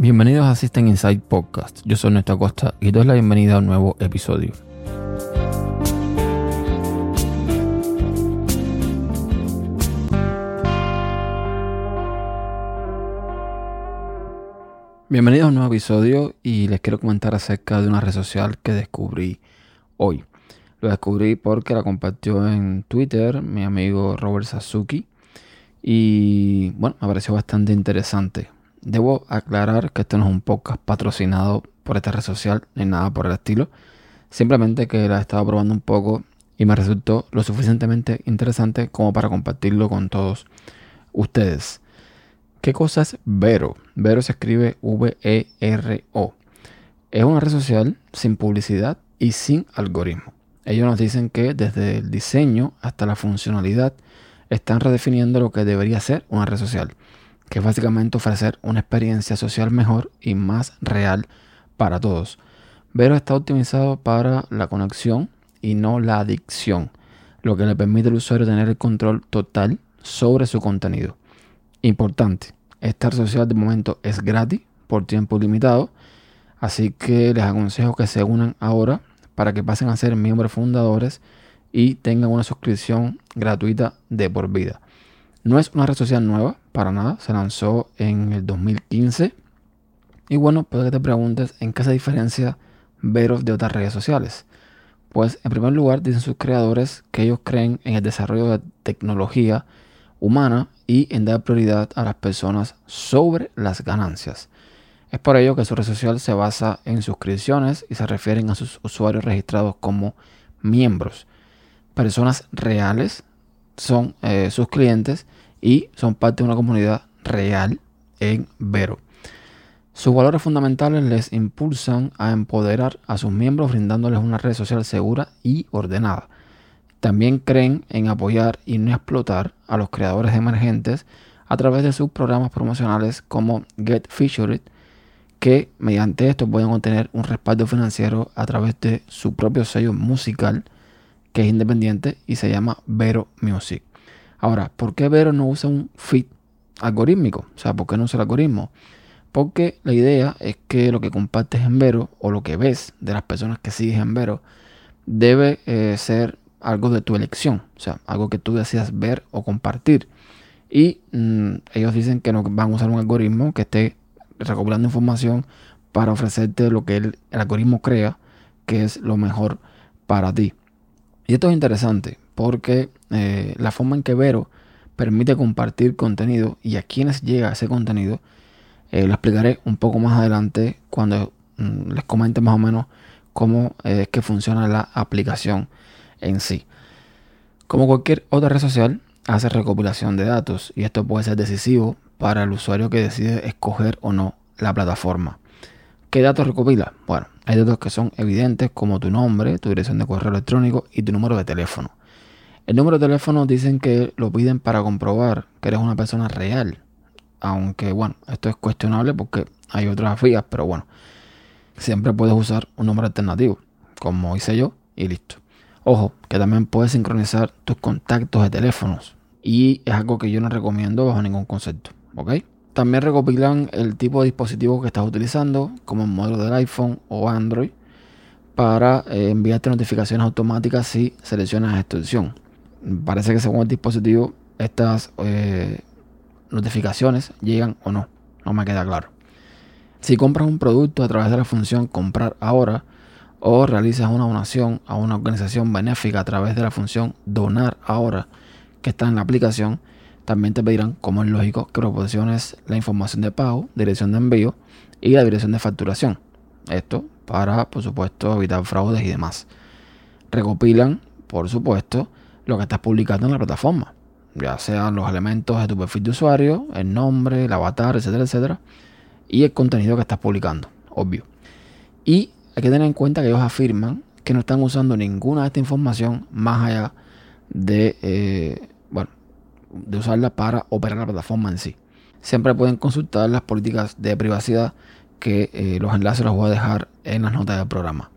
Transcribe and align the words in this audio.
Bienvenidos 0.00 0.46
a 0.46 0.54
System 0.54 0.86
Inside 0.86 1.18
Podcast. 1.18 1.80
Yo 1.84 1.96
soy 1.96 2.12
Néstor 2.12 2.38
Costa 2.38 2.74
y 2.78 2.92
doy 2.92 3.04
la 3.04 3.14
bienvenida 3.14 3.56
a 3.56 3.58
un 3.58 3.66
nuevo 3.66 3.96
episodio. 3.98 4.52
Bienvenidos 15.08 15.46
a 15.46 15.48
un 15.48 15.54
nuevo 15.56 15.72
episodio 15.74 16.36
y 16.44 16.68
les 16.68 16.80
quiero 16.80 17.00
comentar 17.00 17.34
acerca 17.34 17.82
de 17.82 17.88
una 17.88 18.00
red 18.00 18.12
social 18.12 18.56
que 18.58 18.74
descubrí 18.74 19.40
hoy. 19.96 20.22
Lo 20.80 20.90
descubrí 20.90 21.34
porque 21.34 21.74
la 21.74 21.82
compartió 21.82 22.46
en 22.46 22.84
Twitter 22.86 23.42
mi 23.42 23.64
amigo 23.64 24.16
Robert 24.16 24.46
Sasuki 24.46 25.08
y 25.82 26.70
bueno, 26.76 26.94
me 27.00 27.08
pareció 27.08 27.34
bastante 27.34 27.72
interesante. 27.72 28.57
Debo 28.80 29.24
aclarar 29.28 29.92
que 29.92 30.02
esto 30.02 30.18
no 30.18 30.26
es 30.26 30.30
un 30.30 30.40
podcast 30.40 30.80
patrocinado 30.80 31.64
por 31.82 31.96
esta 31.96 32.12
red 32.12 32.20
social 32.20 32.66
ni 32.74 32.84
nada 32.84 33.10
por 33.10 33.26
el 33.26 33.32
estilo. 33.32 33.70
Simplemente 34.30 34.86
que 34.86 35.08
la 35.08 35.18
he 35.18 35.20
estado 35.20 35.46
probando 35.46 35.74
un 35.74 35.80
poco 35.80 36.22
y 36.56 36.64
me 36.64 36.76
resultó 36.76 37.26
lo 37.32 37.42
suficientemente 37.42 38.20
interesante 38.24 38.88
como 38.88 39.12
para 39.12 39.28
compartirlo 39.28 39.88
con 39.88 40.08
todos 40.08 40.46
ustedes. 41.12 41.80
¿Qué 42.60 42.72
cosa 42.72 43.02
es 43.02 43.18
Vero? 43.24 43.76
Vero 43.94 44.22
se 44.22 44.32
escribe 44.32 44.76
V-E-R-O. 44.80 46.34
Es 47.10 47.24
una 47.24 47.40
red 47.40 47.50
social 47.50 47.96
sin 48.12 48.36
publicidad 48.36 48.98
y 49.18 49.32
sin 49.32 49.66
algoritmo. 49.74 50.32
Ellos 50.64 50.86
nos 50.86 50.98
dicen 50.98 51.30
que 51.30 51.54
desde 51.54 51.98
el 51.98 52.10
diseño 52.10 52.74
hasta 52.80 53.06
la 53.06 53.16
funcionalidad 53.16 53.94
están 54.50 54.80
redefiniendo 54.80 55.40
lo 55.40 55.50
que 55.50 55.64
debería 55.64 55.98
ser 56.00 56.24
una 56.28 56.44
red 56.44 56.58
social 56.58 56.94
que 57.48 57.58
es 57.58 57.64
básicamente 57.64 58.16
ofrecer 58.16 58.58
una 58.62 58.80
experiencia 58.80 59.36
social 59.36 59.70
mejor 59.70 60.10
y 60.20 60.34
más 60.34 60.74
real 60.80 61.26
para 61.76 62.00
todos. 62.00 62.38
Vero 62.92 63.14
está 63.14 63.34
optimizado 63.34 63.96
para 63.96 64.44
la 64.50 64.66
conexión 64.66 65.28
y 65.60 65.74
no 65.74 66.00
la 66.00 66.20
adicción, 66.20 66.90
lo 67.42 67.56
que 67.56 67.66
le 67.66 67.76
permite 67.76 68.08
al 68.08 68.14
usuario 68.14 68.46
tener 68.46 68.68
el 68.68 68.76
control 68.76 69.24
total 69.28 69.78
sobre 70.02 70.46
su 70.46 70.60
contenido. 70.60 71.16
Importante, 71.82 72.54
esta 72.80 73.10
social 73.10 73.46
de 73.48 73.54
momento 73.54 73.98
es 74.02 74.20
gratis 74.20 74.60
por 74.86 75.06
tiempo 75.06 75.38
limitado, 75.38 75.90
así 76.58 76.90
que 76.90 77.32
les 77.34 77.44
aconsejo 77.44 77.94
que 77.94 78.06
se 78.06 78.24
unan 78.24 78.56
ahora 78.58 79.00
para 79.34 79.52
que 79.52 79.62
pasen 79.62 79.88
a 79.88 79.96
ser 79.96 80.16
miembros 80.16 80.52
fundadores 80.52 81.20
y 81.72 81.96
tengan 81.96 82.30
una 82.30 82.42
suscripción 82.42 83.20
gratuita 83.34 83.94
de 84.08 84.30
por 84.30 84.48
vida. 84.48 84.80
No 85.44 85.58
es 85.58 85.70
una 85.74 85.86
red 85.86 85.94
social 85.94 86.26
nueva, 86.26 86.56
para 86.78 86.92
nada. 86.92 87.16
Se 87.18 87.32
lanzó 87.32 87.90
en 87.96 88.32
el 88.32 88.46
2015. 88.46 89.34
Y 90.28 90.36
bueno, 90.36 90.62
puede 90.62 90.84
que 90.84 90.90
te 90.92 91.00
preguntes 91.00 91.56
en 91.58 91.72
qué 91.72 91.82
se 91.82 91.90
diferencia 91.90 92.56
Vero 93.02 93.40
de 93.40 93.50
otras 93.50 93.72
redes 93.72 93.92
sociales. 93.92 94.46
Pues 95.08 95.40
en 95.42 95.50
primer 95.50 95.72
lugar 95.72 96.02
dicen 96.02 96.20
sus 96.20 96.36
creadores 96.36 97.02
que 97.10 97.22
ellos 97.22 97.40
creen 97.42 97.80
en 97.82 97.96
el 97.96 98.02
desarrollo 98.04 98.48
de 98.48 98.60
tecnología 98.84 99.66
humana 100.20 100.68
y 100.86 101.08
en 101.10 101.24
dar 101.24 101.42
prioridad 101.42 101.90
a 101.96 102.04
las 102.04 102.14
personas 102.14 102.76
sobre 102.86 103.50
las 103.56 103.82
ganancias. 103.82 104.48
Es 105.10 105.18
por 105.18 105.36
ello 105.36 105.56
que 105.56 105.64
su 105.64 105.74
red 105.74 105.82
social 105.82 106.20
se 106.20 106.32
basa 106.32 106.78
en 106.84 107.02
suscripciones 107.02 107.86
y 107.88 107.96
se 107.96 108.06
refieren 108.06 108.50
a 108.50 108.54
sus 108.54 108.78
usuarios 108.84 109.24
registrados 109.24 109.74
como 109.80 110.14
miembros. 110.62 111.26
Personas 111.94 112.46
reales 112.52 113.24
son 113.76 114.14
eh, 114.22 114.52
sus 114.52 114.68
clientes 114.68 115.26
y 115.60 115.88
son 115.94 116.14
parte 116.14 116.42
de 116.42 116.48
una 116.48 116.56
comunidad 116.56 117.02
real 117.24 117.80
en 118.20 118.48
Vero. 118.58 118.98
Sus 119.92 120.14
valores 120.14 120.40
fundamentales 120.40 121.02
les 121.02 121.32
impulsan 121.32 122.12
a 122.18 122.30
empoderar 122.30 123.00
a 123.06 123.18
sus 123.18 123.32
miembros 123.32 123.72
brindándoles 123.72 124.20
una 124.20 124.38
red 124.38 124.54
social 124.54 124.84
segura 124.84 125.30
y 125.42 125.66
ordenada. 125.72 126.28
También 127.00 127.38
creen 127.38 127.84
en 127.88 128.08
apoyar 128.08 128.60
y 128.64 128.78
no 128.78 128.92
explotar 128.92 129.54
a 129.66 129.76
los 129.76 129.90
creadores 129.90 130.34
emergentes 130.34 131.04
a 131.48 131.56
través 131.56 131.82
de 131.82 131.92
sus 131.92 132.10
programas 132.10 132.50
promocionales 132.50 133.22
como 133.22 133.64
Get 133.76 134.06
Featured, 134.08 134.60
que 135.40 135.68
mediante 135.78 136.28
esto 136.28 136.46
pueden 136.46 136.70
obtener 136.70 137.10
un 137.12 137.24
respaldo 137.24 137.66
financiero 137.66 138.30
a 138.34 138.46
través 138.46 138.76
de 138.80 139.02
su 139.08 139.34
propio 139.34 139.64
sello 139.64 139.92
musical 139.92 140.64
que 141.32 141.42
es 141.42 141.48
independiente 141.48 142.18
y 142.26 142.36
se 142.36 142.50
llama 142.50 142.78
Vero 142.86 143.28
Music. 143.40 143.87
Ahora, 144.38 144.70
¿por 144.74 144.94
qué 144.94 145.08
Vero 145.08 145.32
no 145.32 145.46
usa 145.46 145.68
un 145.68 145.90
feed 145.96 146.26
algorítmico? 146.80 147.46
O 147.54 147.58
sea, 147.58 147.74
¿por 147.74 147.86
qué 147.86 147.96
no 147.96 148.04
usa 148.04 148.18
el 148.18 148.22
algoritmo? 148.22 148.70
Porque 149.32 149.78
la 149.82 149.92
idea 149.92 150.36
es 150.40 150.56
que 150.68 150.90
lo 150.92 151.00
que 151.00 151.10
compartes 151.10 151.60
en 151.62 151.78
Vero 151.78 152.08
o 152.18 152.30
lo 152.30 152.42
que 152.42 152.56
ves 152.56 152.94
de 153.00 153.12
las 153.12 153.22
personas 153.22 153.58
que 153.58 153.70
sigues 153.70 153.98
en 153.98 154.14
Vero 154.14 154.40
debe 155.06 155.58
eh, 155.66 155.96
ser 155.98 156.38
algo 156.60 156.90
de 156.90 157.00
tu 157.00 157.14
elección, 157.16 157.62
o 157.76 157.80
sea, 157.80 158.00
algo 158.06 158.28
que 158.28 158.38
tú 158.38 158.54
decidas 158.54 158.98
ver 158.98 159.24
o 159.30 159.44
compartir. 159.44 160.08
Y 160.70 161.00
mm, 161.12 161.56
ellos 161.74 161.94
dicen 161.94 162.20
que 162.20 162.32
no 162.32 162.42
van 162.42 162.72
a 162.72 162.74
usar 162.74 162.90
un 162.90 162.98
algoritmo 162.98 163.52
que 163.52 163.62
esté 163.62 163.96
recopilando 164.38 164.88
información 164.88 165.46
para 165.92 166.12
ofrecerte 166.12 166.70
lo 166.70 166.84
que 166.84 166.96
el 166.96 167.18
algoritmo 167.32 167.80
crea 167.80 168.18
que 168.66 168.84
es 168.84 168.98
lo 168.98 169.16
mejor 169.16 169.58
para 170.06 170.32
ti. 170.32 170.52
Y 171.26 171.34
esto 171.34 171.48
es 171.48 171.54
interesante 171.54 172.18
porque 172.38 172.88
eh, 173.10 173.56
la 173.58 173.72
forma 173.72 173.96
en 173.96 174.04
que 174.04 174.14
Vero 174.14 174.48
permite 174.94 175.34
compartir 175.34 175.96
contenido 175.96 176.56
y 176.62 176.76
a 176.76 176.82
quienes 176.82 177.22
llega 177.22 177.50
ese 177.50 177.66
contenido, 177.66 178.20
eh, 178.92 179.08
lo 179.08 179.14
explicaré 179.14 179.58
un 179.64 179.76
poco 179.76 179.98
más 179.98 180.16
adelante 180.16 180.78
cuando 180.88 181.32
mm, 181.56 181.90
les 181.90 182.04
comente 182.04 182.40
más 182.40 182.54
o 182.54 182.58
menos 182.58 182.86
cómo 183.32 183.74
es 183.82 184.06
que 184.06 184.22
funciona 184.22 184.68
la 184.68 184.88
aplicación 184.94 185.68
en 186.20 186.38
sí. 186.38 186.64
Como 187.66 187.88
cualquier 187.88 188.24
otra 188.28 188.50
red 188.50 188.60
social, 188.60 189.00
hace 189.26 189.48
recopilación 189.48 190.16
de 190.16 190.26
datos 190.26 190.72
y 190.76 190.84
esto 190.84 191.04
puede 191.04 191.24
ser 191.24 191.34
decisivo 191.34 191.96
para 192.18 192.44
el 192.44 192.52
usuario 192.52 192.88
que 192.88 193.02
decide 193.02 193.48
escoger 193.48 193.98
o 194.00 194.12
no 194.12 194.36
la 194.58 194.72
plataforma. 194.72 195.40
¿Qué 196.10 196.22
datos 196.22 196.46
recopila? 196.46 196.92
Bueno, 197.04 197.26
hay 197.46 197.58
datos 197.58 197.78
que 197.78 197.90
son 197.90 198.12
evidentes 198.16 198.70
como 198.72 199.00
tu 199.00 199.10
nombre, 199.10 199.58
tu 199.58 199.70
dirección 199.70 199.98
de 199.98 200.06
correo 200.06 200.30
electrónico 200.30 200.84
y 200.92 201.02
tu 201.02 201.10
número 201.10 201.36
de 201.36 201.44
teléfono. 201.44 201.97
El 202.68 202.76
número 202.76 202.98
de 202.98 203.06
teléfono 203.06 203.46
dicen 203.46 203.80
que 203.80 204.12
lo 204.18 204.30
piden 204.30 204.60
para 204.60 204.82
comprobar 204.82 205.46
que 205.62 205.68
eres 205.68 205.80
una 205.80 205.96
persona 205.96 206.28
real. 206.28 206.80
Aunque 207.40 207.92
bueno, 207.92 208.16
esto 208.26 208.50
es 208.50 208.56
cuestionable 208.56 209.14
porque 209.14 209.46
hay 209.70 209.86
otras 209.86 210.20
vías, 210.20 210.44
pero 210.50 210.66
bueno, 210.66 210.84
siempre 211.78 212.12
puedes 212.12 212.34
usar 212.34 212.68
un 212.76 212.84
número 212.84 213.06
alternativo, 213.06 213.58
como 213.98 214.36
hice 214.36 214.54
yo, 214.54 214.74
y 214.96 215.08
listo. 215.08 215.36
Ojo, 215.82 216.12
que 216.28 216.38
también 216.38 216.66
puedes 216.66 216.92
sincronizar 216.92 217.54
tus 217.64 217.78
contactos 217.78 218.42
de 218.42 218.50
teléfonos. 218.50 219.16
Y 219.42 219.80
es 219.86 219.94
algo 219.94 220.18
que 220.18 220.30
yo 220.30 220.42
no 220.42 220.50
recomiendo 220.50 221.06
bajo 221.06 221.22
ningún 221.22 221.46
concepto, 221.46 221.92
¿ok? 222.16 222.32
También 222.74 223.00
recopilan 223.00 223.70
el 223.72 223.96
tipo 223.96 224.20
de 224.20 224.26
dispositivo 224.26 224.82
que 224.82 224.88
estás 224.88 225.06
utilizando, 225.06 225.72
como 225.86 226.02
el 226.02 226.10
modelo 226.10 226.36
del 226.36 226.52
iPhone 226.52 227.00
o 227.08 227.30
Android, 227.30 227.70
para 228.54 229.04
eh, 229.08 229.30
enviarte 229.30 229.70
notificaciones 229.70 230.22
automáticas 230.22 230.86
si 230.86 231.14
seleccionas 231.22 231.78
esta 231.78 231.96
opción 231.96 232.34
parece 233.04 233.32
que 233.32 233.40
según 233.40 233.62
el 233.62 233.68
dispositivo 233.68 234.34
estas 234.58 235.12
eh, 235.18 235.80
notificaciones 236.50 237.32
llegan 237.40 237.76
o 237.84 237.92
no. 237.92 238.08
No 238.44 238.52
me 238.52 238.64
queda 238.64 238.84
claro. 238.84 239.08
Si 240.00 240.16
compras 240.16 240.46
un 240.46 240.58
producto 240.58 241.02
a 241.02 241.08
través 241.08 241.30
de 241.30 241.36
la 241.36 241.44
función 241.44 241.86
comprar 241.86 242.36
ahora 242.40 242.84
o 243.40 243.66
realizas 243.66 244.10
una 244.10 244.24
donación 244.24 244.80
a 244.86 244.94
una 244.96 245.16
organización 245.16 245.72
benéfica 245.72 246.20
a 246.20 246.24
través 246.24 246.54
de 246.56 246.62
la 246.62 246.70
función 246.70 247.14
donar 247.24 247.76
ahora 247.84 248.28
que 248.82 248.90
está 248.90 249.08
en 249.08 249.16
la 249.16 249.22
aplicación, 249.22 249.80
también 250.24 250.54
te 250.54 250.62
pedirán, 250.62 250.96
como 251.00 251.22
es 251.24 251.30
lógico, 251.30 251.66
que 251.66 251.80
proporciones 251.80 252.56
la 252.66 252.76
información 252.76 253.22
de 253.22 253.32
pago, 253.32 253.68
dirección 253.74 254.12
de 254.12 254.18
envío 254.18 254.54
y 255.00 255.10
la 255.10 255.24
dirección 255.24 255.52
de 255.52 255.58
facturación. 255.58 256.18
Esto 256.70 257.04
para, 257.24 257.70
por 257.70 257.82
supuesto, 257.82 258.36
evitar 258.36 258.64
fraudes 258.64 259.02
y 259.02 259.08
demás. 259.08 259.46
Recopilan, 260.30 261.00
por 261.26 261.48
supuesto, 261.48 262.08
lo 262.48 262.56
que 262.56 262.62
estás 262.62 262.78
publicando 262.78 263.26
en 263.26 263.32
la 263.32 263.38
plataforma, 263.38 263.92
ya 264.34 264.58
sean 264.58 264.94
los 264.94 265.08
elementos 265.08 265.60
de 265.60 265.68
tu 265.68 265.76
perfil 265.76 266.02
de 266.02 266.10
usuario, 266.10 266.66
el 266.74 266.92
nombre, 266.92 267.44
el 267.44 267.52
avatar, 267.52 267.94
etcétera, 267.96 268.24
etcétera, 268.24 268.60
y 269.28 269.44
el 269.44 269.52
contenido 269.52 269.96
que 269.96 270.02
estás 270.02 270.18
publicando, 270.18 270.68
obvio. 270.88 271.24
Y 272.06 272.30
hay 272.56 272.62
que 272.62 272.70
tener 272.70 272.86
en 272.86 272.94
cuenta 272.94 273.20
que 273.20 273.28
ellos 273.28 273.40
afirman 273.40 274.02
que 274.24 274.32
no 274.32 274.40
están 274.40 274.62
usando 274.62 274.96
ninguna 274.96 275.42
de 275.42 275.48
esta 275.48 275.60
información 275.60 276.26
más 276.32 276.66
allá 276.66 276.92
de, 277.50 277.98
eh, 278.00 278.68
bueno, 278.90 279.10
de 279.70 279.98
usarla 279.98 280.30
para 280.30 280.64
operar 280.70 280.96
la 280.96 281.04
plataforma 281.04 281.50
en 281.50 281.58
sí. 281.58 281.76
Siempre 282.22 282.54
pueden 282.54 282.76
consultar 282.76 283.28
las 283.28 283.42
políticas 283.42 283.96
de 283.98 284.16
privacidad 284.16 284.72
que 285.18 285.50
eh, 285.52 285.78
los 285.80 285.94
enlaces 285.94 286.24
los 286.24 286.34
voy 286.34 286.46
a 286.46 286.50
dejar 286.54 286.88
en 287.04 287.22
las 287.22 287.32
notas 287.34 287.58
del 287.58 287.68
programa. 287.68 288.10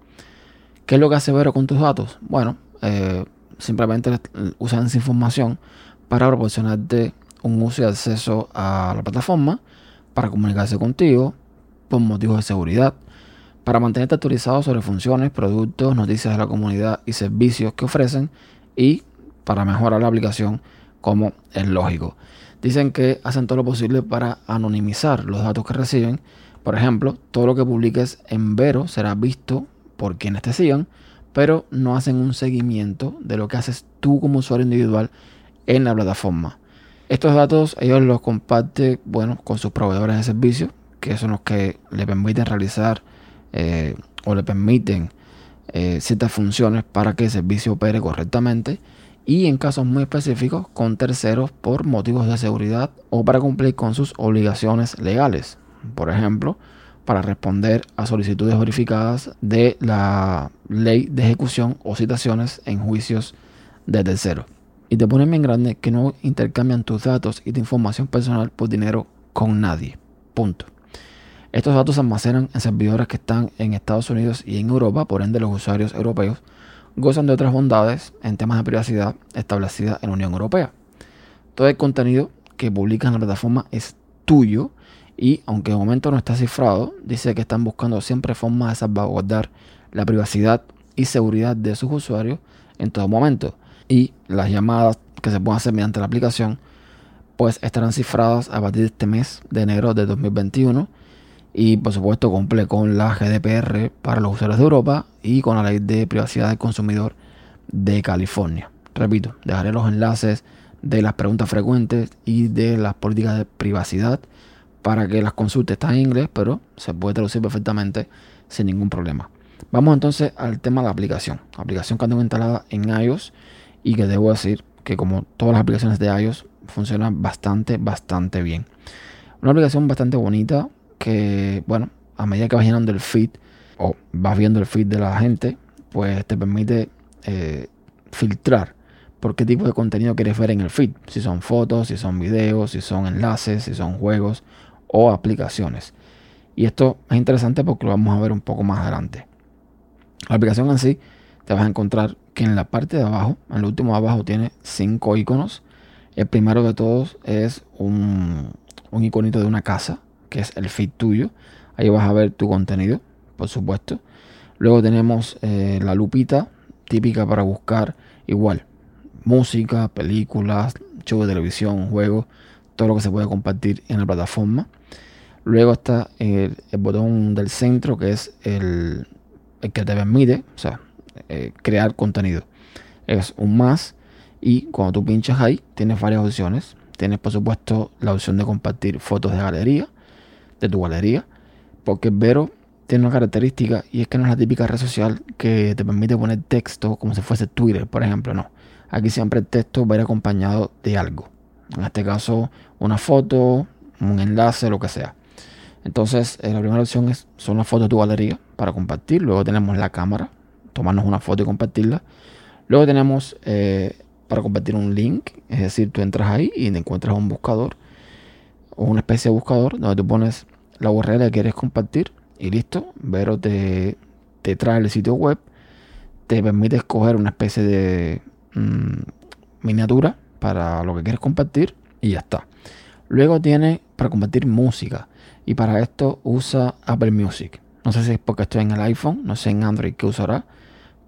¿Qué 0.85 0.95
es 0.95 1.01
lo 1.01 1.09
que 1.09 1.15
hace 1.15 1.33
Vero 1.33 1.51
con 1.51 1.67
tus 1.67 1.81
datos? 1.81 2.17
Bueno, 2.21 2.55
eh, 2.81 3.25
simplemente 3.61 4.19
usan 4.57 4.87
esa 4.87 4.97
información 4.97 5.59
para 6.07 6.27
proporcionarte 6.27 7.13
un 7.43 7.61
uso 7.61 7.81
y 7.81 7.85
acceso 7.85 8.49
a 8.53 8.93
la 8.95 9.03
plataforma, 9.03 9.59
para 10.13 10.29
comunicarse 10.29 10.77
contigo, 10.77 11.33
por 11.87 12.01
motivos 12.01 12.37
de 12.37 12.43
seguridad, 12.43 12.93
para 13.63 13.79
mantenerte 13.79 14.15
actualizado 14.15 14.63
sobre 14.63 14.81
funciones, 14.81 15.29
productos, 15.31 15.95
noticias 15.95 16.33
de 16.33 16.37
la 16.37 16.47
comunidad 16.47 17.01
y 17.05 17.13
servicios 17.13 17.73
que 17.73 17.85
ofrecen 17.85 18.29
y 18.75 19.03
para 19.43 19.65
mejorar 19.65 20.01
la 20.01 20.07
aplicación 20.07 20.61
como 21.01 21.33
es 21.53 21.67
lógico. 21.67 22.15
Dicen 22.61 22.91
que 22.91 23.19
hacen 23.23 23.47
todo 23.47 23.57
lo 23.57 23.65
posible 23.65 24.03
para 24.03 24.39
anonimizar 24.47 25.25
los 25.25 25.43
datos 25.43 25.65
que 25.65 25.73
reciben. 25.73 26.21
Por 26.63 26.75
ejemplo, 26.75 27.17
todo 27.31 27.47
lo 27.47 27.55
que 27.55 27.65
publiques 27.65 28.19
en 28.27 28.55
Vero 28.55 28.87
será 28.87 29.15
visto 29.15 29.65
por 29.97 30.17
quienes 30.17 30.43
te 30.43 30.53
sigan, 30.53 30.87
pero 31.33 31.65
no 31.71 31.95
hacen 31.95 32.15
un 32.15 32.33
seguimiento 32.33 33.15
de 33.21 33.37
lo 33.37 33.47
que 33.47 33.57
haces 33.57 33.85
tú 33.99 34.19
como 34.19 34.39
usuario 34.39 34.63
individual 34.63 35.09
en 35.67 35.83
la 35.83 35.93
plataforma. 35.93 36.57
Estos 37.09 37.35
datos 37.35 37.75
ellos 37.79 38.01
los 38.01 38.21
comparten 38.21 38.99
bueno, 39.05 39.39
con 39.43 39.57
sus 39.57 39.71
proveedores 39.71 40.17
de 40.17 40.23
servicios, 40.23 40.71
que 40.99 41.17
son 41.17 41.31
los 41.31 41.41
que 41.41 41.79
le 41.91 42.05
permiten 42.05 42.45
realizar 42.45 43.01
eh, 43.53 43.95
o 44.25 44.35
le 44.35 44.43
permiten 44.43 45.11
eh, 45.73 45.99
ciertas 46.01 46.31
funciones 46.31 46.83
para 46.83 47.15
que 47.15 47.25
el 47.25 47.31
servicio 47.31 47.73
opere 47.73 47.99
correctamente 47.99 48.79
y 49.25 49.45
en 49.45 49.57
casos 49.57 49.85
muy 49.85 50.03
específicos 50.03 50.67
con 50.73 50.97
terceros 50.97 51.51
por 51.51 51.85
motivos 51.85 52.27
de 52.27 52.37
seguridad 52.37 52.91
o 53.09 53.23
para 53.23 53.39
cumplir 53.39 53.75
con 53.75 53.93
sus 53.93 54.13
obligaciones 54.17 54.99
legales. 54.99 55.57
Por 55.95 56.09
ejemplo, 56.09 56.57
para 57.05 57.21
responder 57.21 57.81
a 57.95 58.05
solicitudes 58.05 58.57
verificadas 58.57 59.31
de 59.41 59.77
la 59.79 60.51
ley 60.69 61.07
de 61.09 61.23
ejecución 61.23 61.77
o 61.83 61.95
citaciones 61.95 62.61
en 62.65 62.79
juicios 62.79 63.35
de 63.85 64.03
terceros. 64.03 64.45
Y 64.89 64.97
te 64.97 65.07
ponen 65.07 65.29
bien 65.29 65.41
grande 65.41 65.75
que 65.75 65.91
no 65.91 66.13
intercambian 66.21 66.83
tus 66.83 67.03
datos 67.03 67.41
y 67.45 67.53
tu 67.53 67.59
información 67.59 68.07
personal 68.07 68.49
por 68.49 68.69
dinero 68.69 69.07
con 69.33 69.61
nadie. 69.61 69.97
Punto. 70.33 70.65
Estos 71.51 71.75
datos 71.75 71.95
se 71.95 72.01
almacenan 72.01 72.49
en 72.53 72.61
servidores 72.61 73.07
que 73.07 73.17
están 73.17 73.51
en 73.57 73.73
Estados 73.73 74.09
Unidos 74.09 74.43
y 74.45 74.57
en 74.57 74.69
Europa, 74.69 75.05
por 75.05 75.21
ende 75.21 75.39
los 75.39 75.53
usuarios 75.53 75.93
europeos 75.93 76.41
gozan 76.95 77.25
de 77.25 77.33
otras 77.33 77.53
bondades 77.53 78.13
en 78.23 78.37
temas 78.37 78.57
de 78.57 78.63
privacidad 78.63 79.15
establecidas 79.33 79.99
en 80.01 80.09
la 80.09 80.15
Unión 80.15 80.33
Europea. 80.33 80.71
Todo 81.55 81.67
el 81.67 81.77
contenido 81.77 82.31
que 82.57 82.71
publican 82.71 83.09
en 83.09 83.13
la 83.13 83.25
plataforma 83.25 83.65
es 83.71 83.95
tuyo 84.25 84.71
y 85.21 85.43
aunque 85.45 85.69
de 85.71 85.77
momento 85.77 86.09
no 86.09 86.17
está 86.17 86.35
cifrado, 86.35 86.95
dice 87.03 87.35
que 87.35 87.41
están 87.41 87.63
buscando 87.63 88.01
siempre 88.01 88.33
formas 88.33 88.69
de 88.71 88.75
salvaguardar 88.77 89.51
la 89.91 90.03
privacidad 90.03 90.63
y 90.95 91.05
seguridad 91.05 91.55
de 91.55 91.75
sus 91.75 91.91
usuarios 91.91 92.39
en 92.79 92.89
todo 92.89 93.07
momento. 93.07 93.55
Y 93.87 94.13
las 94.27 94.49
llamadas 94.49 94.97
que 95.21 95.29
se 95.29 95.39
pueden 95.39 95.57
hacer 95.57 95.73
mediante 95.73 95.99
la 95.99 96.07
aplicación 96.07 96.57
pues 97.37 97.59
estarán 97.61 97.93
cifradas 97.93 98.49
a 98.49 98.59
partir 98.61 98.81
de 98.81 98.87
este 98.87 99.05
mes 99.05 99.43
de 99.51 99.61
enero 99.61 99.93
de 99.93 100.07
2021 100.07 100.87
y 101.53 101.77
por 101.77 101.93
supuesto 101.93 102.31
cumple 102.31 102.65
con 102.65 102.97
la 102.97 103.13
GDPR 103.13 103.91
para 104.01 104.21
los 104.21 104.33
usuarios 104.33 104.57
de 104.57 104.63
Europa 104.63 105.05
y 105.21 105.41
con 105.41 105.55
la 105.55 105.61
ley 105.61 105.77
de 105.77 106.07
privacidad 106.07 106.49
del 106.49 106.57
consumidor 106.57 107.13
de 107.71 108.01
California. 108.01 108.71
Repito, 108.95 109.35
dejaré 109.45 109.71
los 109.71 109.87
enlaces 109.87 110.43
de 110.81 111.03
las 111.03 111.13
preguntas 111.13 111.47
frecuentes 111.47 112.09
y 112.25 112.47
de 112.47 112.75
las 112.77 112.95
políticas 112.95 113.37
de 113.37 113.45
privacidad 113.45 114.19
para 114.81 115.07
que 115.07 115.21
las 115.21 115.33
consultes. 115.33 115.75
Está 115.75 115.93
en 115.93 115.99
inglés, 115.99 116.29
pero 116.31 116.61
se 116.77 116.93
puede 116.93 117.13
traducir 117.13 117.41
perfectamente 117.41 118.07
sin 118.47 118.67
ningún 118.67 118.89
problema. 118.89 119.29
Vamos 119.71 119.93
entonces 119.93 120.33
al 120.37 120.59
tema 120.59 120.81
de 120.81 120.85
la 120.85 120.91
aplicación. 120.91 121.39
aplicación 121.57 121.97
que 121.97 122.07
tengo 122.07 122.21
instalada 122.21 122.65
en 122.69 122.89
iOS 122.89 123.33
y 123.83 123.95
que 123.95 124.07
debo 124.07 124.31
decir 124.31 124.63
que 124.83 124.97
como 124.97 125.23
todas 125.37 125.53
las 125.53 125.61
aplicaciones 125.61 125.99
de 125.99 126.07
iOS 126.07 126.45
funcionan 126.67 127.21
bastante, 127.21 127.77
bastante 127.77 128.41
bien. 128.41 128.65
Una 129.41 129.51
aplicación 129.51 129.87
bastante 129.87 130.17
bonita, 130.17 130.69
que, 130.97 131.63
bueno, 131.67 131.89
a 132.17 132.25
medida 132.25 132.47
que 132.47 132.55
vas 132.55 132.65
llenando 132.65 132.91
el 132.91 132.99
feed 132.99 133.31
o 133.77 133.95
vas 134.11 134.37
viendo 134.37 134.59
el 134.59 134.65
feed 134.65 134.87
de 134.87 134.99
la 134.99 135.17
gente, 135.19 135.57
pues 135.91 136.25
te 136.25 136.37
permite 136.37 136.89
eh, 137.23 137.67
filtrar 138.11 138.75
por 139.19 139.35
qué 139.35 139.45
tipo 139.45 139.65
de 139.65 139.73
contenido 139.73 140.15
quieres 140.15 140.37
ver 140.37 140.51
en 140.51 140.61
el 140.61 140.69
feed. 140.69 140.91
Si 141.07 141.21
son 141.21 141.41
fotos, 141.41 141.87
si 141.87 141.97
son 141.97 142.19
videos, 142.19 142.71
si 142.71 142.81
son 142.81 143.07
enlaces, 143.07 143.63
si 143.63 143.73
son 143.73 143.97
juegos 143.97 144.43
o 144.91 145.11
aplicaciones. 145.11 145.93
Y 146.55 146.65
esto 146.65 146.97
es 147.09 147.17
interesante 147.17 147.63
porque 147.63 147.85
lo 147.85 147.91
vamos 147.91 148.17
a 148.17 148.21
ver 148.21 148.31
un 148.31 148.41
poco 148.41 148.63
más 148.63 148.79
adelante. 148.79 149.27
La 150.29 150.35
aplicación 150.35 150.69
en 150.69 150.77
sí 150.77 150.99
te 151.45 151.53
vas 151.53 151.63
a 151.63 151.67
encontrar 151.67 152.17
que 152.33 152.43
en 152.43 152.55
la 152.55 152.65
parte 152.65 152.97
de 152.97 153.03
abajo, 153.03 153.37
en 153.49 153.57
el 153.57 153.65
último 153.65 153.91
de 153.91 153.97
abajo, 153.97 154.23
tiene 154.23 154.51
cinco 154.61 155.17
iconos. 155.17 155.63
El 156.15 156.27
primero 156.27 156.63
de 156.63 156.73
todos 156.73 157.17
es 157.23 157.63
un, 157.77 158.51
un 158.91 159.03
iconito 159.03 159.39
de 159.39 159.45
una 159.45 159.61
casa 159.61 159.99
que 160.29 160.39
es 160.39 160.55
el 160.57 160.69
feed 160.69 160.91
tuyo. 160.97 161.31
Ahí 161.77 161.89
vas 161.89 162.07
a 162.07 162.13
ver 162.13 162.31
tu 162.31 162.49
contenido, 162.49 163.01
por 163.37 163.47
supuesto. 163.47 163.99
Luego 164.57 164.81
tenemos 164.81 165.37
eh, 165.41 165.79
la 165.81 165.95
lupita, 165.95 166.49
típica 166.85 167.25
para 167.25 167.43
buscar 167.43 167.95
igual 168.27 168.65
música, 169.23 169.87
películas, 169.87 170.73
shows 171.05 171.27
de 171.27 171.33
televisión, 171.33 171.89
juegos, 171.89 172.25
todo 172.81 172.87
lo 172.87 172.95
que 172.95 173.01
se 173.01 173.11
puede 173.11 173.27
compartir 173.27 173.83
en 173.89 173.99
la 173.99 174.07
plataforma. 174.07 174.67
Luego 175.43 175.73
está 175.73 176.09
el, 176.17 176.57
botón 176.79 177.35
del 177.35 177.51
centro 177.51 177.95
que 177.95 178.09
es 178.09 178.33
el, 178.41 179.07
que 179.61 179.85
te 179.85 179.93
permite 179.93 180.43
o 180.55 180.57
sea, 180.57 180.79
eh, 181.29 181.53
crear 181.61 181.95
contenido. 181.95 182.41
Es 183.05 183.35
un 183.37 183.55
más 183.55 183.93
y 184.41 184.63
cuando 184.71 184.93
tú 184.93 185.05
pinchas 185.05 185.39
ahí 185.39 185.61
tienes 185.75 186.01
varias 186.01 186.25
opciones. 186.25 186.75
Tienes 186.97 187.19
por 187.19 187.31
supuesto 187.31 187.91
la 187.99 188.13
opción 188.13 188.35
de 188.37 188.45
compartir 188.45 188.99
fotos 188.99 189.31
de 189.31 189.37
galería 189.37 189.87
de 190.59 190.67
tu 190.67 190.81
galería. 190.81 191.27
Porque 191.83 192.09
Vero 192.11 192.49
tiene 192.87 193.05
una 193.05 193.13
característica 193.13 193.85
y 193.91 194.01
es 194.01 194.07
que 194.07 194.17
no 194.17 194.23
es 194.23 194.31
la 194.31 194.37
típica 194.37 194.65
red 194.65 194.77
social 194.77 195.21
que 195.37 195.75
te 195.75 195.85
permite 195.85 196.17
poner 196.17 196.41
texto 196.47 196.95
como 196.95 197.13
si 197.13 197.21
fuese 197.21 197.45
Twitter, 197.45 197.85
por 197.85 198.01
ejemplo. 198.01 198.33
No. 198.33 198.49
Aquí 198.89 199.11
siempre 199.11 199.41
el 199.41 199.45
texto 199.45 199.85
va 199.85 199.93
a 199.93 199.97
ir 199.99 200.01
acompañado 200.01 200.71
de 200.81 200.97
algo. 200.97 201.30
En 201.77 201.83
este 201.83 202.03
caso, 202.03 202.49
una 202.79 202.97
foto, 202.97 203.67
un 203.99 204.19
enlace, 204.19 204.69
lo 204.69 204.79
que 204.79 204.89
sea. 204.89 205.15
Entonces, 205.83 206.37
eh, 206.41 206.53
la 206.53 206.59
primera 206.59 206.81
opción 206.81 207.09
es, 207.09 207.27
son 207.37 207.57
las 207.57 207.67
fotos 207.67 207.85
de 207.85 207.89
tu 207.89 207.99
galería 207.99 208.39
para 208.55 208.73
compartir. 208.73 209.21
Luego 209.21 209.43
tenemos 209.43 209.77
la 209.77 209.89
cámara, 209.89 210.29
tomarnos 210.73 211.05
una 211.05 211.19
foto 211.19 211.43
y 211.43 211.45
compartirla. 211.45 212.03
Luego 212.67 212.85
tenemos 212.85 213.37
eh, 213.43 213.97
para 214.27 214.41
compartir 214.41 214.75
un 214.75 214.95
link, 214.95 215.31
es 215.49 215.59
decir, 215.59 215.91
tú 215.91 216.01
entras 216.01 216.29
ahí 216.29 216.51
y 216.55 216.67
encuentras 216.67 217.15
un 217.15 217.27
buscador 217.27 217.75
o 218.75 218.85
una 218.85 219.01
especie 219.01 219.29
de 219.29 219.33
buscador 219.33 219.79
donde 219.79 219.95
tú 219.95 220.07
pones 220.07 220.45
la 220.79 220.89
URL 220.89 221.19
que 221.19 221.31
quieres 221.31 221.53
compartir 221.53 222.11
y 222.39 222.49
listo. 222.49 222.93
Vero 222.95 223.37
te, 223.39 223.97
te 224.41 224.55
trae 224.55 224.79
el 224.79 224.89
sitio 224.89 225.15
web, 225.15 225.37
te 226.27 226.41
permite 226.41 226.77
escoger 226.77 227.15
una 227.15 227.29
especie 227.29 227.63
de 227.63 228.21
mm, 228.53 229.01
miniatura 229.63 230.17
para 230.41 230.83
lo 230.83 230.95
que 230.95 231.03
quieres 231.03 231.19
compartir 231.19 231.75
y 232.01 232.09
ya 232.09 232.19
está. 232.19 232.47
Luego 233.09 233.39
tiene 233.39 233.79
para 233.95 234.09
compartir 234.09 234.47
música 234.47 235.07
y 235.45 235.53
para 235.53 235.79
esto 235.79 236.19
usa 236.23 236.73
Apple 236.83 237.11
Music. 237.11 237.61
No 237.85 237.91
sé 237.91 238.03
si 238.03 238.13
es 238.13 238.19
porque 238.19 238.43
estoy 238.43 238.63
en 238.63 238.71
el 238.71 238.81
iPhone, 238.81 239.21
no 239.23 239.35
sé 239.35 239.51
en 239.51 239.63
Android 239.63 239.93
qué 239.93 240.07
usará, 240.07 240.45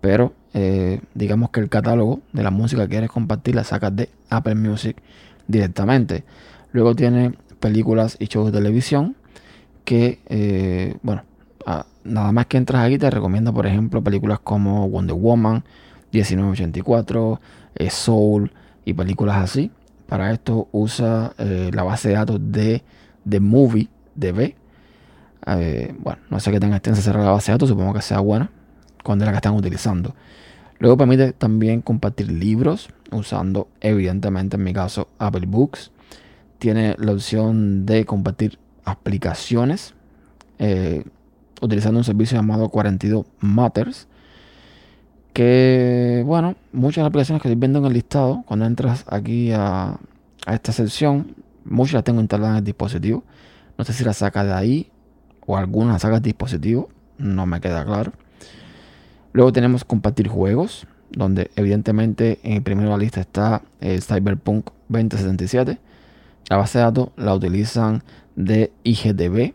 pero 0.02 0.34
eh, 0.54 1.02
digamos 1.16 1.50
que 1.50 1.62
el 1.62 1.70
catálogo 1.70 2.22
de 2.32 2.44
la 2.44 2.52
música 2.52 2.84
que 2.84 2.90
quieres 2.90 3.10
compartir 3.10 3.56
la 3.56 3.64
sacas 3.64 3.96
de 3.96 4.10
Apple 4.30 4.54
Music 4.54 5.02
directamente. 5.48 6.24
Luego 6.72 6.96
tiene 6.96 7.34
películas 7.60 8.18
y 8.20 8.28
shows 8.28 8.52
de 8.52 8.60
televisión 8.60 9.16
que, 9.84 10.20
eh, 10.28 10.96
bueno, 11.02 11.24
nada 12.04 12.32
más 12.32 12.46
que 12.46 12.58
entras 12.58 12.86
aquí 12.86 13.00
te 13.00 13.10
recomienda, 13.10 13.52
por 13.52 13.66
ejemplo, 13.66 14.04
películas 14.04 14.40
como 14.40 14.88
Wonder 14.90 15.16
Woman, 15.16 15.64
1984, 16.12 17.42
eh, 17.76 17.90
Soul 17.90 18.52
y 18.86 18.94
películas 18.94 19.38
así. 19.38 19.72
Para 20.08 20.32
esto 20.32 20.68
usa 20.72 21.34
eh, 21.38 21.72
la 21.74 21.84
base 21.84 22.10
de 22.10 22.16
datos 22.16 22.40
de 22.42 22.84
The 23.28 23.40
Movie 23.40 23.90
DB. 24.16 24.56
bueno, 26.00 26.22
no 26.30 26.40
sé 26.40 26.52
qué 26.52 26.60
tan 26.60 26.74
extensa 26.74 27.02
será 27.02 27.24
la 27.24 27.32
base 27.32 27.52
de 27.52 27.56
datos, 27.56 27.70
supongo 27.70 27.94
que 27.94 28.02
sea 28.02 28.20
buena, 28.20 28.50
cuando 29.04 29.24
es 29.24 29.28
la 29.28 29.32
que 29.32 29.38
están 29.38 29.56
utilizando. 29.56 30.16
Luego 30.80 30.98
permite 30.98 31.32
también 31.34 31.82
compartir 31.82 32.32
libros 32.32 32.90
usando, 33.12 33.70
evidentemente, 33.80 34.58
en 34.58 34.64
mi 34.64 34.74
caso, 34.74 35.08
Apple 35.18 35.46
Books 35.48 35.92
tiene 36.60 36.96
la 36.98 37.12
opción 37.14 37.86
de 37.86 38.06
compartir 38.06 38.60
aplicaciones 38.86 39.94
eh, 40.60 41.04
utilizando 41.62 42.00
un 42.00 42.04
servicio 42.04 42.38
llamado 42.38 42.70
42 42.70 43.26
Matters. 43.40 44.08
Que, 45.34 46.24
bueno, 46.26 46.56
muchas 46.72 47.06
aplicaciones 47.06 47.42
que 47.42 47.50
estoy 47.50 47.60
viendo 47.60 47.80
en 47.80 47.86
el 47.86 47.94
listado, 47.94 48.44
cuando 48.46 48.66
entras 48.66 49.04
aquí 49.08 49.52
a, 49.52 50.00
esta 50.48 50.72
sección, 50.72 51.36
muchas 51.66 51.96
las 51.96 52.04
tengo 52.04 52.22
instaladas 52.22 52.54
en 52.54 52.58
el 52.60 52.64
dispositivo. 52.64 53.24
No 53.78 53.84
sé 53.84 53.94
si 53.94 54.04
las 54.04 54.18
saca 54.18 54.44
de 54.44 54.54
ahí 54.54 54.92
o 55.46 55.58
algunas 55.58 55.94
las 55.94 56.02
saca 56.04 56.16
del 56.16 56.24
dispositivo, 56.24 56.90
no 57.18 57.46
me 57.46 57.60
queda 57.60 57.84
claro. 57.84 58.14
Luego 59.32 59.52
tenemos 59.52 59.84
compartir 59.84 60.28
juegos, 60.28 60.86
donde 61.10 61.50
evidentemente 61.56 62.40
en 62.44 62.54
el 62.54 62.62
primero 62.62 62.90
de 62.90 62.98
la 62.98 63.04
lista 63.04 63.22
está 63.22 63.64
el 63.82 64.02
Cyberpunk 64.04 64.70
2077 64.90 65.80
la 66.50 66.58
base 66.58 66.78
de 66.78 66.84
datos 66.84 67.10
la 67.16 67.34
utilizan 67.34 68.04
de 68.36 68.72
IGTV 68.84 69.54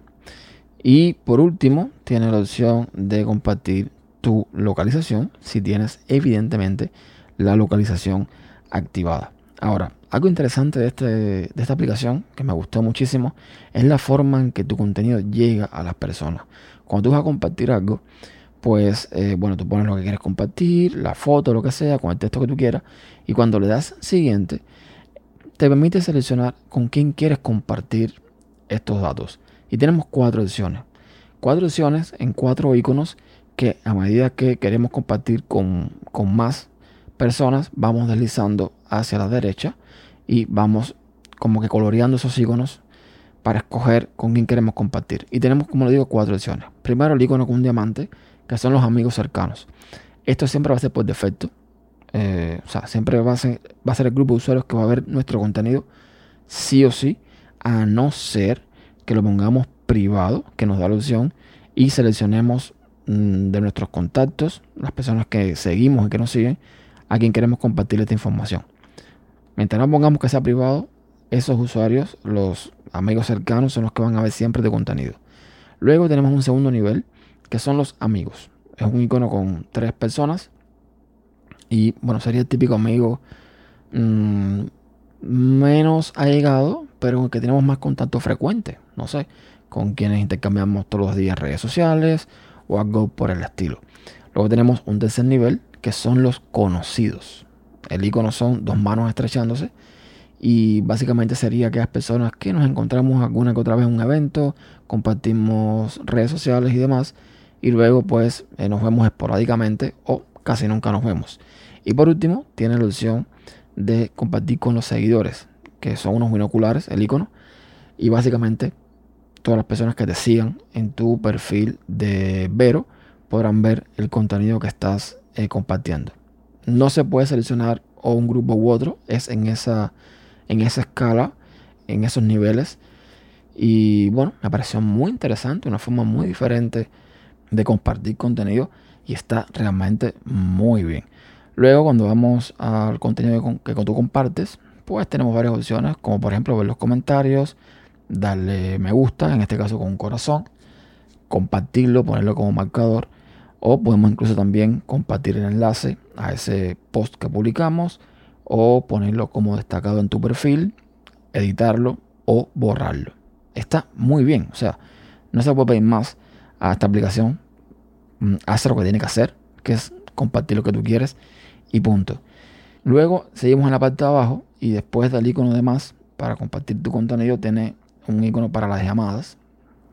Y 0.83 1.15
por 1.15 1.41
último, 1.41 1.91
tiene 2.05 2.31
la 2.31 2.39
opción 2.39 2.89
de 2.93 3.25
compartir 3.25 3.91
tu 4.21 4.47
localización 4.53 5.31
si 5.41 5.61
tienes 5.61 6.01
evidentemente 6.09 6.91
la 7.37 7.57
localización 7.57 8.29
activada. 8.71 9.33
Ahora, 9.61 9.93
algo 10.11 10.29
interesante 10.29 10.79
de, 10.79 10.87
este, 10.87 11.05
de 11.05 11.53
esta 11.57 11.73
aplicación 11.73 12.25
que 12.35 12.45
me 12.45 12.53
gustó 12.53 12.83
muchísimo 12.83 13.35
es 13.73 13.85
la 13.85 13.99
forma 13.99 14.41
en 14.41 14.53
que 14.53 14.65
tu 14.65 14.77
contenido 14.77 15.21
llega 15.21 15.65
a 15.67 15.83
las 15.83 15.95
personas. 15.95 16.43
Cuando 16.85 17.09
tú 17.09 17.13
vas 17.13 17.21
a 17.21 17.25
compartir 17.25 17.71
algo, 17.71 18.01
pues 18.61 19.09
eh, 19.13 19.37
bueno, 19.39 19.57
tú 19.57 19.69
pones 19.69 19.87
lo 19.87 19.97
que 19.97 20.03
quieres 20.03 20.21
compartir, 20.21 20.97
la 20.97 21.15
foto, 21.15 21.53
lo 21.53 21.63
que 21.63 21.73
sea, 21.73 21.99
con 21.99 22.11
el 22.11 22.19
texto 22.19 22.41
que 22.41 22.47
tú 22.47 22.57
quieras, 22.57 22.83
y 23.27 23.33
cuando 23.33 23.61
le 23.61 23.67
das 23.67 23.95
siguiente, 24.01 24.63
te 25.57 25.69
permite 25.69 26.01
seleccionar 26.01 26.55
con 26.69 26.89
quién 26.89 27.13
quieres 27.13 27.39
compartir 27.39 28.15
estos 28.69 29.01
datos. 29.01 29.41
Y 29.71 29.77
tenemos 29.77 30.07
cuatro 30.07 30.43
opciones. 30.43 30.83
Cuatro 31.41 31.67
opciones 31.67 32.15
en 32.19 32.33
cuatro 32.33 32.75
iconos 32.75 33.17
que 33.59 33.77
a 33.83 33.93
medida 33.93 34.31
que 34.31 34.57
queremos 34.57 34.93
compartir 34.93 35.43
con, 35.43 35.91
con 36.13 36.35
más 36.37 36.69
personas, 37.17 37.73
vamos 37.75 38.07
deslizando 38.07 38.73
hacia 38.89 39.19
la 39.19 39.29
derecha 39.29 39.75
y 40.29 40.45
vamos 40.45 40.95
como 41.41 41.61
que 41.61 41.67
coloreando 41.67 42.19
esos 42.19 42.39
iconos 42.39 42.83
para 43.43 43.59
escoger 43.59 44.11
con 44.15 44.33
quién 44.33 44.47
queremos 44.47 44.75
compartir. 44.75 45.27
Y 45.33 45.41
tenemos, 45.41 45.67
como 45.67 45.87
le 45.87 45.91
digo, 45.91 46.07
cuatro 46.07 46.37
opciones. 46.37 46.67
Primero 46.83 47.15
el 47.15 47.21
icono 47.21 47.49
con 47.49 47.57
un 47.57 47.63
diamante, 47.65 48.09
que 48.47 48.57
son 48.59 48.73
los 48.73 48.85
amigos 48.85 49.17
cercanos. 49.17 49.67
Esto 50.25 50.47
siempre 50.47 50.71
va 50.71 50.77
a 50.77 50.81
ser 50.81 50.93
por 50.93 51.05
defecto. 51.05 51.51
Eh, 52.13 52.61
o 52.65 52.69
sea, 52.69 52.87
siempre 52.87 53.19
va 53.19 53.33
a, 53.33 53.37
ser, 53.37 53.61
va 53.87 53.91
a 53.91 53.97
ser 53.97 54.07
el 54.07 54.13
grupo 54.13 54.35
de 54.35 54.37
usuarios 54.37 54.67
que 54.67 54.77
va 54.77 54.85
a 54.85 54.87
ver 54.87 55.09
nuestro 55.09 55.41
contenido, 55.41 55.85
sí 56.47 56.85
o 56.85 56.93
sí, 56.93 57.19
a 57.59 57.87
no 57.87 58.13
ser 58.13 58.63
que 59.05 59.17
lo 59.17 59.23
pongamos 59.25 59.67
privado, 59.87 60.45
que 60.55 60.65
nos 60.65 60.79
da 60.79 60.89
la 60.89 60.95
opción, 60.95 61.35
y 61.75 61.91
seleccionemos 61.91 62.75
de 63.09 63.61
nuestros 63.63 63.89
contactos, 63.89 64.61
las 64.77 64.93
personas 64.93 65.27
que 65.27 65.57
seguimos 65.57 66.07
y 66.07 66.11
que 66.11 66.19
nos 66.19 66.31
siguen, 66.31 66.59
a 67.09 67.19
quien 67.19 67.33
queremos 67.33 67.59
compartir 67.59 67.99
esta 68.01 68.13
información. 68.13 68.65
Mientras 69.57 69.81
no 69.81 69.91
pongamos 69.91 70.21
que 70.21 70.29
sea 70.29 70.43
privado, 70.43 70.89
esos 71.31 71.59
usuarios, 71.59 72.19
los 72.23 72.71
amigos 72.93 73.27
cercanos, 73.27 73.73
son 73.73 73.85
los 73.85 73.93
que 73.93 74.03
van 74.03 74.17
a 74.17 74.23
ver 74.23 74.31
siempre 74.31 74.63
de 74.63 74.71
contenido. 74.71 75.15
Luego 75.81 76.07
tenemos 76.09 76.33
un 76.33 76.43
segundo 76.43 76.71
nivel, 76.71 77.07
que 77.49 77.59
son 77.59 77.79
los 77.79 77.97
amigos. 77.99 78.51
Es 78.77 78.87
un 78.87 79.01
icono 79.01 79.31
con 79.31 79.67
tres 79.73 79.93
personas. 79.95 80.51
Y 81.71 81.95
bueno, 82.03 82.21
sería 82.21 82.43
el 82.43 82.47
típico 82.47 82.75
amigo 82.75 83.21
mm, 83.93 84.65
menos 85.23 86.13
allegado, 86.15 86.85
pero 86.99 87.31
que 87.31 87.41
tenemos 87.41 87.63
más 87.63 87.79
contacto 87.79 88.21
frecuente. 88.21 88.79
No 88.97 89.07
sé, 89.07 89.27
con 89.71 89.95
quienes 89.95 90.21
intercambiamos 90.21 90.87
todos 90.87 91.07
los 91.07 91.17
días 91.17 91.39
redes 91.39 91.61
sociales 91.61 92.29
o 92.69 92.81
algo 92.81 93.09
por 93.09 93.31
el 93.31 93.43
estilo. 93.43 93.81
Luego 94.35 94.49
tenemos 94.49 94.83
un 94.87 94.99
tercer 94.99 95.25
nivel, 95.25 95.61
que 95.81 95.93
son 95.93 96.23
los 96.23 96.41
conocidos. 96.53 97.47
El 97.89 98.05
icono 98.05 98.31
son 98.31 98.65
dos 98.65 98.77
manos 98.77 99.09
estrechándose. 99.09 99.71
Y 100.41 100.83
básicamente 100.83 101.35
sería 101.35 101.67
aquellas 101.67 101.89
personas 101.89 102.31
que 102.39 102.53
nos 102.53 102.65
encontramos 102.65 103.25
alguna 103.25 103.53
que 103.53 103.61
otra 103.61 103.75
vez 103.75 103.87
en 103.87 103.95
un 103.95 104.01
evento, 104.01 104.55
compartimos 104.87 106.01
redes 106.05 106.31
sociales 106.31 106.73
y 106.73 106.77
demás 106.77 107.17
y 107.61 107.71
luego 107.71 108.03
pues 108.03 108.45
eh, 108.57 108.69
nos 108.69 108.83
vemos 108.83 109.07
esporádicamente 109.07 109.95
o 110.05 110.23
casi 110.43 110.69
nunca 110.69 110.93
nos 110.93 111.05
vemos. 111.05 111.41
Y 111.85 111.95
por 111.95 112.09
último, 112.09 112.47
tiene 112.55 112.79
la 112.79 112.85
opción 112.85 113.27
de 113.77 114.11
compartir 114.15 114.59
con 114.59 114.75
los 114.75 114.85
seguidores, 114.85 115.49
que 115.81 115.97
son 115.97 116.17
unos 116.17 116.33
binoculares, 116.33 116.89
el 116.89 117.03
icono, 117.03 117.31
y 117.97 118.09
básicamente 118.09 118.73
todas 119.49 119.57
las 119.57 119.65
personas 119.65 119.95
que 119.95 120.05
te 120.05 120.15
sigan 120.15 120.61
en 120.75 120.91
tu 120.91 121.23
perfil 121.23 121.79
de 121.87 122.51
Vero 122.53 122.87
podrán 123.31 123.63
ver 123.63 123.87
el 123.97 124.11
contenido 124.11 124.59
que 124.59 124.69
estás 124.69 125.17
eh, 125.37 125.49
compartiendo. 125.49 126.13
No 126.67 126.91
se 126.91 127.03
puede 127.03 127.27
seleccionar 127.27 127.81
un 128.03 128.29
grupo 128.29 128.53
u 128.53 128.69
otro, 128.69 128.99
es 129.07 129.31
en 129.31 129.47
esa, 129.47 129.95
en 130.49 130.61
esa 130.61 130.83
escala, 130.83 131.33
en 131.87 132.05
esos 132.05 132.23
niveles. 132.23 132.79
Y 133.57 134.11
bueno, 134.11 134.35
me 134.43 134.51
pareció 134.51 134.83
muy 134.83 135.11
interesante, 135.11 135.67
una 135.67 135.79
forma 135.79 136.05
muy 136.05 136.27
diferente 136.27 136.91
de 137.51 137.65
compartir 137.65 138.19
contenido 138.19 138.71
y 139.07 139.15
está 139.15 139.47
realmente 139.55 140.13
muy 140.27 140.85
bien. 140.85 141.05
Luego 141.57 141.85
cuando 141.85 142.05
vamos 142.05 142.55
al 142.59 143.01
contenido 143.01 143.61
que, 143.65 143.75
tú 143.75 143.95
compartes, 143.95 144.59
pues 144.85 145.09
tenemos 145.09 145.35
varias 145.35 145.55
opciones, 145.55 145.97
como 145.97 146.21
por 146.21 146.35
ejemplo 146.35 146.55
ver 146.55 146.67
los 146.67 146.77
comentarios, 146.77 147.57
darle 148.09 148.79
me 148.79 148.93
gusta, 148.93 149.35
en 149.35 149.41
este 149.41 149.57
caso 149.57 149.79
con 149.79 149.89
un 149.89 149.97
corazón, 149.97 150.49
compartirlo, 151.29 152.05
ponerlo 152.05 152.35
como 152.35 152.53
marcador, 152.53 153.09
o 153.61 153.83
podemos 153.83 154.11
incluso 154.11 154.35
también 154.35 154.83
compartir 154.87 155.37
el 155.37 155.45
enlace 155.45 155.99
a 156.17 156.33
ese 156.33 156.77
post 156.91 157.17
que 157.17 157.29
publicamos, 157.29 158.01
o 158.45 158.87
ponerlo 158.87 159.29
como 159.31 159.57
destacado 159.57 160.01
en 160.01 160.09
tu 160.09 160.21
perfil, 160.21 160.75
editarlo 161.33 161.99
o 162.25 162.49
borrarlo. 162.55 163.13
Está 163.55 163.87
muy 163.95 164.25
bien, 164.25 164.49
o 164.53 164.55
sea, 164.55 164.79
no 165.33 165.43
se 165.43 165.53
puede 165.55 165.67
pedir 165.67 165.83
más 165.83 166.17
a 166.61 166.73
esta 166.73 166.87
aplicación, 166.87 167.39
mm, 168.21 168.37
hace 168.47 168.69
lo 168.69 168.77
que 168.77 168.83
tiene 168.83 168.99
que 168.99 169.07
hacer, 169.07 169.35
que 169.63 169.75
es 169.75 169.93
compartir 170.15 170.57
lo 170.57 170.63
que 170.63 170.73
tú 170.73 170.83
quieres 170.83 171.17
y 171.71 171.81
punto. 171.81 172.21
Luego 172.85 173.27
seguimos 173.35 173.67
en 173.67 173.73
la 173.73 173.79
parte 173.79 174.05
de 174.05 174.11
abajo 174.11 174.45
y 174.61 174.71
después 174.71 175.13
del 175.13 175.27
icono 175.27 175.53
de 175.53 175.63
más 175.63 175.95
para 176.17 176.37
compartir 176.37 176.83
tu 176.83 176.91
contenido 176.91 177.39
tiene 177.39 177.75
un 178.09 178.25
icono 178.25 178.51
para 178.51 178.67
las 178.67 178.83
llamadas 178.83 179.37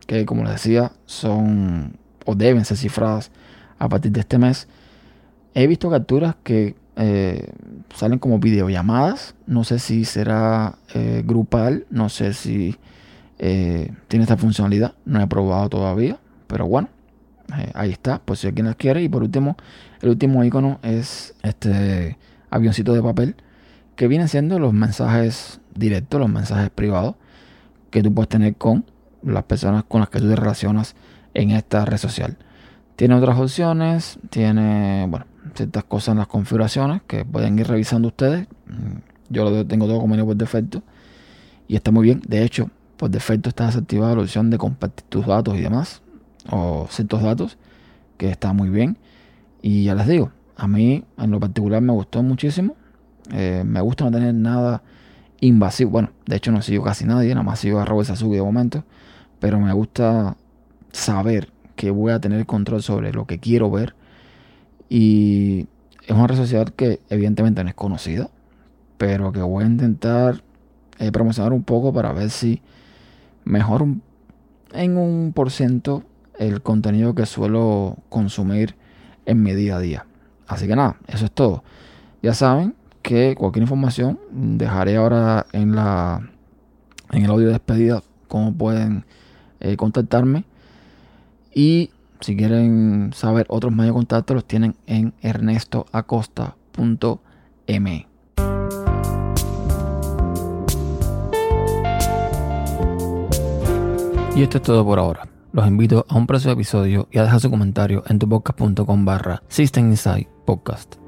que 0.07 0.25
como 0.25 0.43
les 0.43 0.53
decía 0.53 0.91
son 1.05 1.97
o 2.25 2.35
deben 2.35 2.65
ser 2.65 2.77
cifradas 2.77 3.31
a 3.77 3.89
partir 3.89 4.11
de 4.11 4.21
este 4.21 4.37
mes. 4.37 4.67
He 5.53 5.67
visto 5.67 5.89
capturas 5.89 6.35
que 6.43 6.75
eh, 6.95 7.51
salen 7.93 8.19
como 8.19 8.39
videollamadas. 8.39 9.35
No 9.45 9.63
sé 9.63 9.79
si 9.79 10.05
será 10.05 10.77
eh, 10.93 11.23
grupal, 11.25 11.85
no 11.89 12.09
sé 12.09 12.33
si 12.33 12.75
eh, 13.37 13.91
tiene 14.07 14.23
esta 14.23 14.37
funcionalidad. 14.37 14.95
No 15.05 15.21
he 15.21 15.27
probado 15.27 15.69
todavía. 15.69 16.17
Pero 16.47 16.67
bueno, 16.67 16.89
ahí 17.73 17.91
está, 17.91 18.21
pues 18.23 18.39
si 18.39 18.47
alguien 18.47 18.65
las 18.65 18.75
quiere. 18.75 19.03
Y 19.03 19.09
por 19.09 19.23
último, 19.23 19.55
el 20.01 20.09
último 20.09 20.43
icono 20.43 20.79
es 20.83 21.35
este 21.43 22.17
avioncito 22.49 22.93
de 22.93 23.01
papel 23.01 23.35
que 23.95 24.07
vienen 24.07 24.27
siendo 24.27 24.59
los 24.59 24.73
mensajes 24.73 25.61
directos, 25.73 26.19
los 26.19 26.29
mensajes 26.29 26.69
privados 26.69 27.15
que 27.95 28.03
tú 28.03 28.13
puedes 28.13 28.27
tener 28.27 28.57
con 28.57 28.83
las 29.23 29.45
personas 29.45 29.85
con 29.85 30.01
las 30.01 30.09
que 30.09 30.19
tú 30.19 30.27
te 30.27 30.35
relacionas 30.35 30.95
en 31.33 31.51
esta 31.51 31.85
red 31.85 31.95
social. 31.95 32.35
Tiene 32.97 33.15
otras 33.15 33.39
opciones, 33.39 34.19
tiene 34.29 35.07
bueno, 35.07 35.25
ciertas 35.53 35.85
cosas 35.85 36.09
en 36.09 36.17
las 36.17 36.27
configuraciones 36.27 37.03
que 37.07 37.23
pueden 37.23 37.57
ir 37.57 37.65
revisando 37.69 38.09
ustedes. 38.09 38.49
Mm, 38.67 38.97
yo 39.29 39.49
lo 39.49 39.65
tengo 39.65 39.87
todo 39.87 40.01
como 40.01 40.25
por 40.25 40.35
defecto 40.35 40.83
y 41.69 41.77
está 41.77 41.91
muy 41.91 42.03
bien. 42.03 42.21
De 42.27 42.43
hecho, 42.43 42.69
por 42.97 43.09
defecto 43.09 43.47
está 43.47 43.67
desactivada 43.67 44.13
la 44.13 44.23
opción 44.23 44.49
de 44.49 44.57
compartir 44.57 45.05
tus 45.07 45.25
datos 45.25 45.55
y 45.55 45.61
demás 45.61 46.01
o 46.51 46.87
ciertos 46.89 47.23
datos, 47.23 47.57
que 48.17 48.29
está 48.29 48.51
muy 48.51 48.67
bien. 48.67 48.97
Y 49.61 49.85
ya 49.85 49.95
les 49.95 50.07
digo, 50.07 50.33
a 50.57 50.67
mí 50.67 51.05
en 51.17 51.31
lo 51.31 51.39
particular 51.39 51.81
me 51.81 51.93
gustó 51.93 52.21
muchísimo. 52.23 52.75
Eh, 53.31 53.63
me 53.65 53.79
gusta 53.79 54.03
no 54.03 54.11
tener 54.11 54.33
nada 54.35 54.83
invasivo. 55.45 55.91
Bueno, 55.91 56.11
de 56.25 56.35
hecho 56.35 56.51
no 56.51 56.61
sigo 56.61 56.83
casi 56.83 57.05
nadie, 57.05 57.29
nada 57.29 57.43
más 57.43 57.59
sigo 57.59 57.79
a 57.79 57.85
Robert 57.85 58.07
Sasuke 58.07 58.35
de 58.35 58.41
momento. 58.41 58.83
Pero 59.39 59.59
me 59.59 59.71
gusta 59.73 60.37
saber 60.91 61.51
que 61.75 61.91
voy 61.91 62.11
a 62.11 62.19
tener 62.19 62.45
control 62.45 62.81
sobre 62.81 63.11
lo 63.11 63.25
que 63.25 63.39
quiero 63.39 63.69
ver. 63.69 63.95
Y 64.89 65.67
es 66.05 66.11
una 66.11 66.27
red 66.27 66.37
social 66.37 66.73
que 66.73 67.01
evidentemente 67.09 67.63
no 67.63 67.69
es 67.69 67.75
conocida, 67.75 68.29
pero 68.97 69.31
que 69.31 69.41
voy 69.41 69.63
a 69.63 69.67
intentar 69.67 70.43
eh, 70.99 71.11
promocionar 71.11 71.53
un 71.53 71.63
poco 71.63 71.93
para 71.93 72.13
ver 72.13 72.29
si 72.29 72.61
mejor 73.43 73.85
en 74.73 74.97
un 74.97 75.33
por 75.33 75.51
ciento 75.51 76.03
el 76.37 76.61
contenido 76.61 77.15
que 77.15 77.25
suelo 77.25 77.97
consumir 78.09 78.75
en 79.25 79.41
mi 79.41 79.53
día 79.53 79.77
a 79.77 79.79
día. 79.79 80.05
Así 80.47 80.67
que 80.67 80.75
nada, 80.75 80.97
eso 81.07 81.25
es 81.25 81.31
todo. 81.31 81.63
Ya 82.21 82.33
saben 82.33 82.75
que 83.05 83.35
cualquier 83.35 83.63
información 83.63 84.19
dejaré 84.31 84.97
ahora 84.97 85.45
en 85.53 85.73
la 85.75 86.27
en 87.11 87.23
el 87.23 87.29
audio 87.29 87.45
de 87.45 87.53
despedida 87.53 88.01
cómo 88.27 88.51
pueden 88.51 89.05
eh, 89.59 89.77
contactarme 89.77 90.43
y 91.53 91.91
si 92.19 92.35
quieren 92.35 93.11
saber 93.13 93.45
otros 93.49 93.71
medios 93.71 93.93
de 93.93 93.99
contacto 93.99 94.33
los 94.33 94.45
tienen 94.45 94.75
en 94.87 95.13
ernestoacosta.me. 95.21 98.07
Y 104.35 104.41
esto 104.41 104.57
es 104.57 104.63
todo 104.63 104.83
por 104.83 104.97
ahora 104.99 105.27
los 105.53 105.67
invito 105.67 106.05
a 106.09 106.17
un 106.17 106.27
próximo 106.27 106.51
episodio 106.53 107.07
y 107.11 107.19
a 107.19 107.23
dejar 107.23 107.39
su 107.39 107.49
comentario 107.49 108.03
en 108.07 108.19
tu 108.19 108.27
podcast.com 108.27 109.05
barra 109.05 109.41
System 109.47 109.91
Inside 109.91 110.27
Podcast. 110.45 111.04